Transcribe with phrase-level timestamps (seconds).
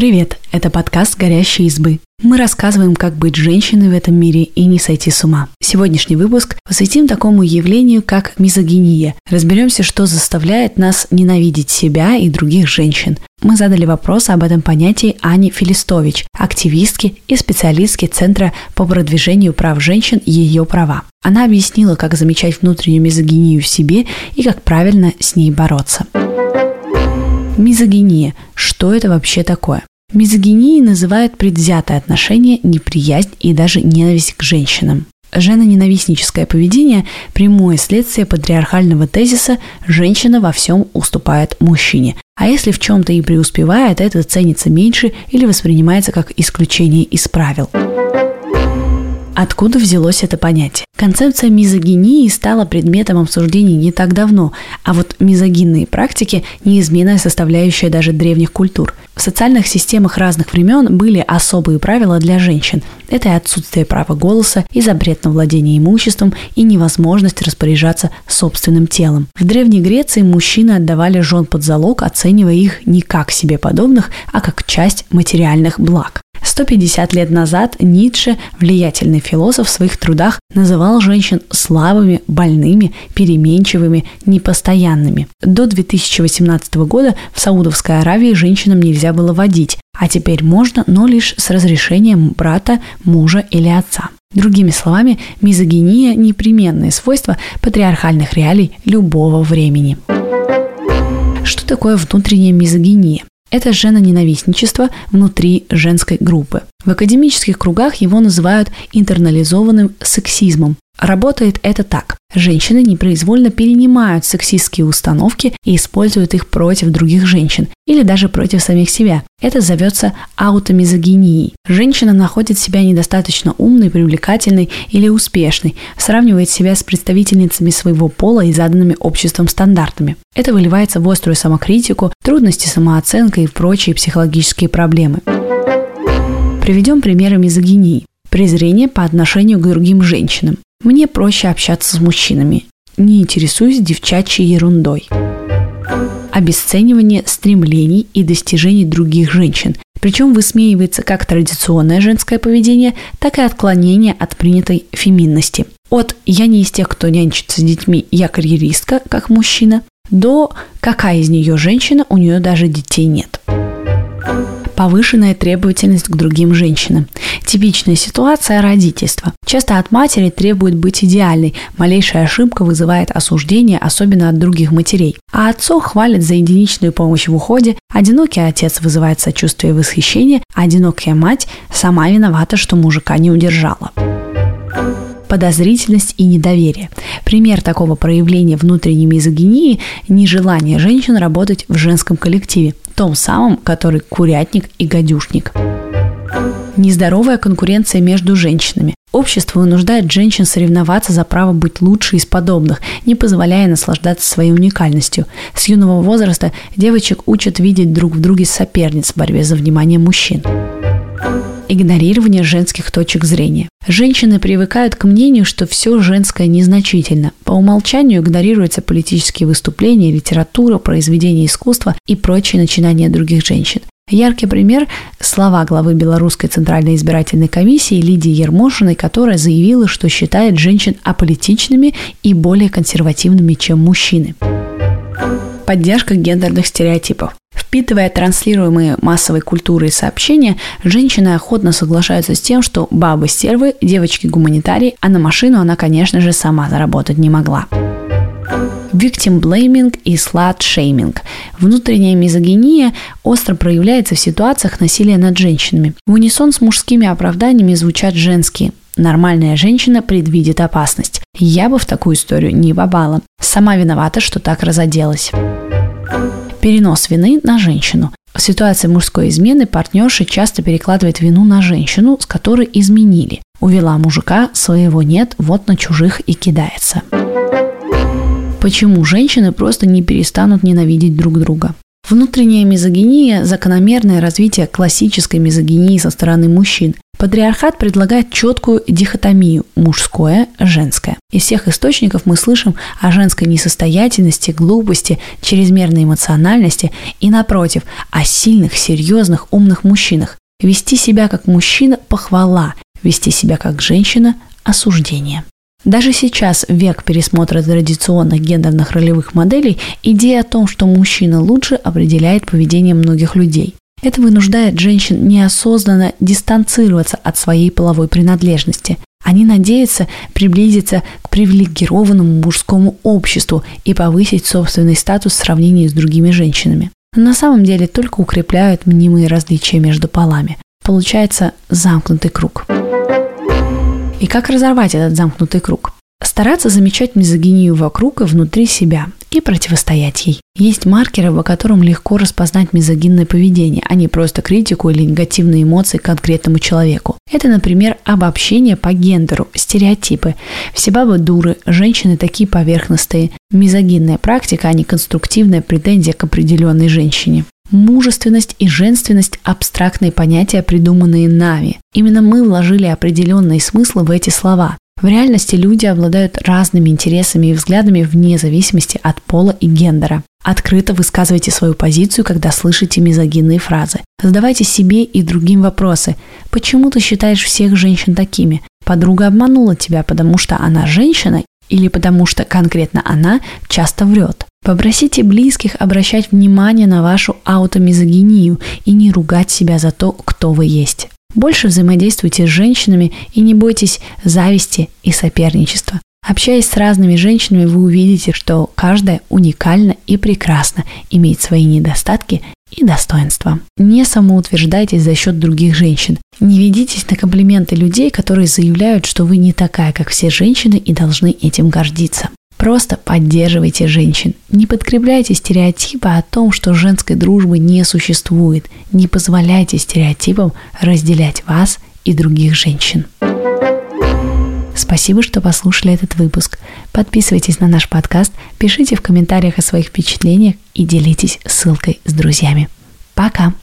[0.00, 2.00] Привет, это подкаст «Горящие избы».
[2.22, 5.50] Мы рассказываем, как быть женщиной в этом мире и не сойти с ума.
[5.62, 9.14] Сегодняшний выпуск посвятим такому явлению, как мизогиния.
[9.28, 13.18] Разберемся, что заставляет нас ненавидеть себя и других женщин.
[13.42, 19.82] Мы задали вопрос об этом понятии Ане Филистович, активистке и специалистке Центра по продвижению прав
[19.82, 21.02] женщин и ее права.
[21.22, 26.06] Она объяснила, как замечать внутреннюю мизогинию в себе и как правильно с ней бороться.
[27.58, 28.34] Мизогиния.
[28.54, 29.82] Что это вообще такое?
[30.12, 35.06] Мизогинией называют предвзятое отношение, неприязнь и даже ненависть к женщинам.
[35.32, 42.16] Женоненавистническое поведение– прямое следствие патриархального тезиса «женщина во всем уступает мужчине».
[42.34, 47.68] А если в чем-то и преуспевает, это ценится меньше или воспринимается как исключение из правил.
[49.42, 50.84] Откуда взялось это понятие?
[50.98, 54.52] Концепция мизогинии стала предметом обсуждений не так давно,
[54.84, 58.92] а вот мизогинные практики– неизменная составляющая даже древних культур.
[59.14, 62.82] В социальных системах разных времен были особые правила для женщин.
[63.08, 69.28] Это и отсутствие права голоса, и запрет на владение имуществом, и невозможность распоряжаться собственным телом.
[69.34, 74.42] В Древней Греции мужчины отдавали жен под залог, оценивая их не как себе подобных, а
[74.42, 76.20] как часть материальных благ.
[76.60, 85.26] 150 лет назад Ницше, влиятельный философ, в своих трудах называл женщин слабыми, больными, переменчивыми, непостоянными.
[85.40, 91.34] До 2018 года в Саудовской Аравии женщинам нельзя было водить, а теперь можно, но лишь
[91.38, 94.10] с разрешением брата, мужа или отца.
[94.34, 99.96] Другими словами, мизогиния– непременное свойство патриархальных реалий любого времени.
[101.42, 103.24] Что такое внутренняя мизогиния?
[103.50, 106.62] Это женоненавистничество внутри женской группы.
[106.84, 110.76] В академических кругах его называют интернализованным сексизмом.
[111.00, 112.18] Работает это так.
[112.34, 118.90] Женщины непроизвольно перенимают сексистские установки и используют их против других женщин или даже против самих
[118.90, 119.22] себя.
[119.40, 121.54] Это зовется аутомизогинией.
[121.66, 128.52] Женщина находит себя недостаточно умной, привлекательной или успешной, сравнивает себя с представительницами своего пола и
[128.52, 130.16] заданными обществом стандартами.
[130.36, 135.20] Это выливается в острую самокритику, трудности самооценкой и прочие психологические проблемы.
[136.60, 138.04] Приведем примеры мизогинии.
[138.28, 140.58] Презрение по отношению к другим женщинам.
[140.82, 142.64] Мне проще общаться с мужчинами.
[142.96, 145.08] Не интересуюсь девчачьей ерундой.
[146.32, 149.76] Обесценивание стремлений и достижений других женщин.
[150.00, 155.66] Причем высмеивается как традиционное женское поведение, так и отклонение от принятой феминности.
[155.90, 161.18] От «я не из тех, кто нянчится с детьми, я карьеристка, как мужчина», до «какая
[161.18, 163.38] из нее женщина, у нее даже детей нет»
[164.80, 167.06] повышенная требовательность к другим женщинам.
[167.50, 169.32] Типичная ситуация родительства.
[169.44, 175.16] Часто от матери требует быть идеальной, малейшая ошибка вызывает осуждение, особенно от других матерей.
[175.32, 181.16] А отцов хвалят за единичную помощь в уходе, одинокий отец вызывает сочувствие и восхищение, одинокая
[181.16, 183.90] мать сама виновата, что мужика не удержала
[185.28, 186.90] подозрительность и недоверие.
[187.24, 189.78] Пример такого проявления внутренней мизогинии–
[190.08, 195.52] нежелание женщин работать в женском коллективе том самом, который курятник и гадюшник.
[196.80, 198.94] Нездоровая конкуренция между женщинами.
[199.12, 205.26] Общество вынуждает женщин соревноваться за право быть лучше из подобных, не позволяя наслаждаться своей уникальностью.
[205.54, 210.42] С юного возраста девочек учат видеть друг в друге соперниц в борьбе за внимание мужчин
[211.68, 213.68] игнорирование женских точек зрения.
[213.86, 217.30] Женщины привыкают к мнению, что все женское незначительно.
[217.44, 223.82] По умолчанию игнорируются политические выступления, литература, произведения искусства и прочие начинания других женщин.
[224.10, 224.88] Яркий пример–
[225.20, 231.94] слова главы Белорусской Центральной избирательной комиссии Лидии Ермошиной, которая заявила, что считает женщин аполитичными
[232.24, 234.34] и более консервативными, чем мужчины.
[235.64, 237.36] Поддержка гендерных стереотипов.
[237.54, 244.96] Впитывая транслируемые массовой культурой сообщения, женщины охотно соглашаются с тем, что бабы стервы, девочки гуманитарии,
[245.00, 247.68] а на машину она, конечно же, сама заработать не могла.
[248.92, 251.16] Victim blaming и slut shaming.
[251.58, 252.92] Внутренняя мизогиния
[253.22, 255.94] остро проявляется в ситуациях насилия над женщинами.
[256.06, 258.72] В унисон с мужскими оправданиями звучат женские.
[258.96, 261.22] Нормальная женщина предвидит опасность.
[261.38, 263.20] Я бы в такую историю не попала.
[263.40, 265.30] Сама виновата, что так разоделась.
[266.60, 268.12] Перенос вины на женщину.
[268.34, 273.40] В ситуации мужской измены партнерша часто перекладывает вину на женщину, с которой изменили.
[273.60, 277.02] Увела мужика, своего нет, вот на чужих и кидается.
[278.60, 281.74] Почему женщины просто не перестанут ненавидеть друг друга?
[282.06, 286.94] Внутренняя мизогиния– закономерное развитие классической мизогинии со стороны мужчин.
[287.18, 291.16] Патриархат предлагает четкую дихотомию мужское– женское.
[291.32, 298.76] Из всех источников мы слышим о женской несостоятельности, глупости, чрезмерной эмоциональности и, напротив, о сильных,
[298.76, 300.36] серьезных, умных мужчинах.
[300.60, 304.34] Вести себя как мужчина– похвала, вести себя как женщина–
[304.64, 305.44] осуждение.
[305.84, 311.76] Даже сейчас, в век пересмотра традиционных гендерных ролевых моделей, идея о том, что мужчина лучше,
[311.76, 313.74] определяет поведение многих людей.
[314.02, 318.98] Это вынуждает женщин неосознанно дистанцироваться от своей половой принадлежности.
[319.24, 326.30] Они надеются приблизиться к привилегированному мужскому обществу и повысить собственный статус в сравнении с другими
[326.30, 326.90] женщинами.
[327.14, 330.58] Но на самом деле только укрепляют мнимые различия между полами.
[330.82, 332.66] Получается замкнутый круг.
[334.20, 335.94] И как разорвать этот замкнутый круг?
[336.22, 340.40] Стараться замечать мизогинию вокруг и внутри себя и противостоять ей.
[340.54, 345.96] Есть маркеры, по которым легко распознать мизогинное поведение, а не просто критику или негативные эмоции
[345.96, 347.16] к конкретному человеку.
[347.32, 350.34] Это, например, обобщение по гендеру, стереотипы.
[350.74, 353.30] Все бабы дуры, женщины такие поверхностные.
[353.50, 357.46] Мизогинная практика, а не конструктивная претензия к определенной женщине.
[357.70, 361.78] Мужественность и женственность– абстрактные понятия, придуманные нами.
[361.94, 364.76] Именно мы вложили определенные смыслы в эти слова.
[365.00, 370.24] В реальности люди обладают разными интересами и взглядами вне зависимости от пола и гендера.
[370.42, 374.00] Открыто высказывайте свою позицию, когда слышите мизогинные фразы.
[374.20, 376.16] Задавайте себе и другим вопросы.
[376.50, 378.62] Почему ты считаешь всех женщин такими?
[378.84, 384.46] Подруга обманула тебя, потому что она женщина или потому что конкретно она часто врет.
[384.62, 390.66] Попросите близких обращать внимание на вашу аутомизогинию и не ругать себя за то, кто вы
[390.66, 391.08] есть.
[391.34, 396.00] Больше взаимодействуйте с женщинами и не бойтесь зависти и соперничества.
[396.26, 402.84] Общаясь с разными женщинами, вы увидите, что каждая уникальна и прекрасна, имеет свои недостатки и
[402.84, 403.58] достоинства.
[403.78, 406.18] Не самоутверждайтесь за счет других женщин.
[406.38, 410.92] Не ведитесь на комплименты людей, которые заявляют, что вы не такая, как все женщины и
[410.92, 412.28] должны этим гордиться.
[412.60, 414.34] Просто поддерживайте женщин.
[414.50, 418.66] Не подкрепляйте стереотипы о том, что женской дружбы не существует.
[418.92, 423.06] Не позволяйте стереотипам разделять вас и других женщин.
[424.76, 426.58] Спасибо, что послушали этот выпуск.
[426.92, 432.68] Подписывайтесь на наш подкаст, пишите в комментариях о своих впечатлениях и делитесь ссылкой с друзьями.
[433.14, 433.54] Пока!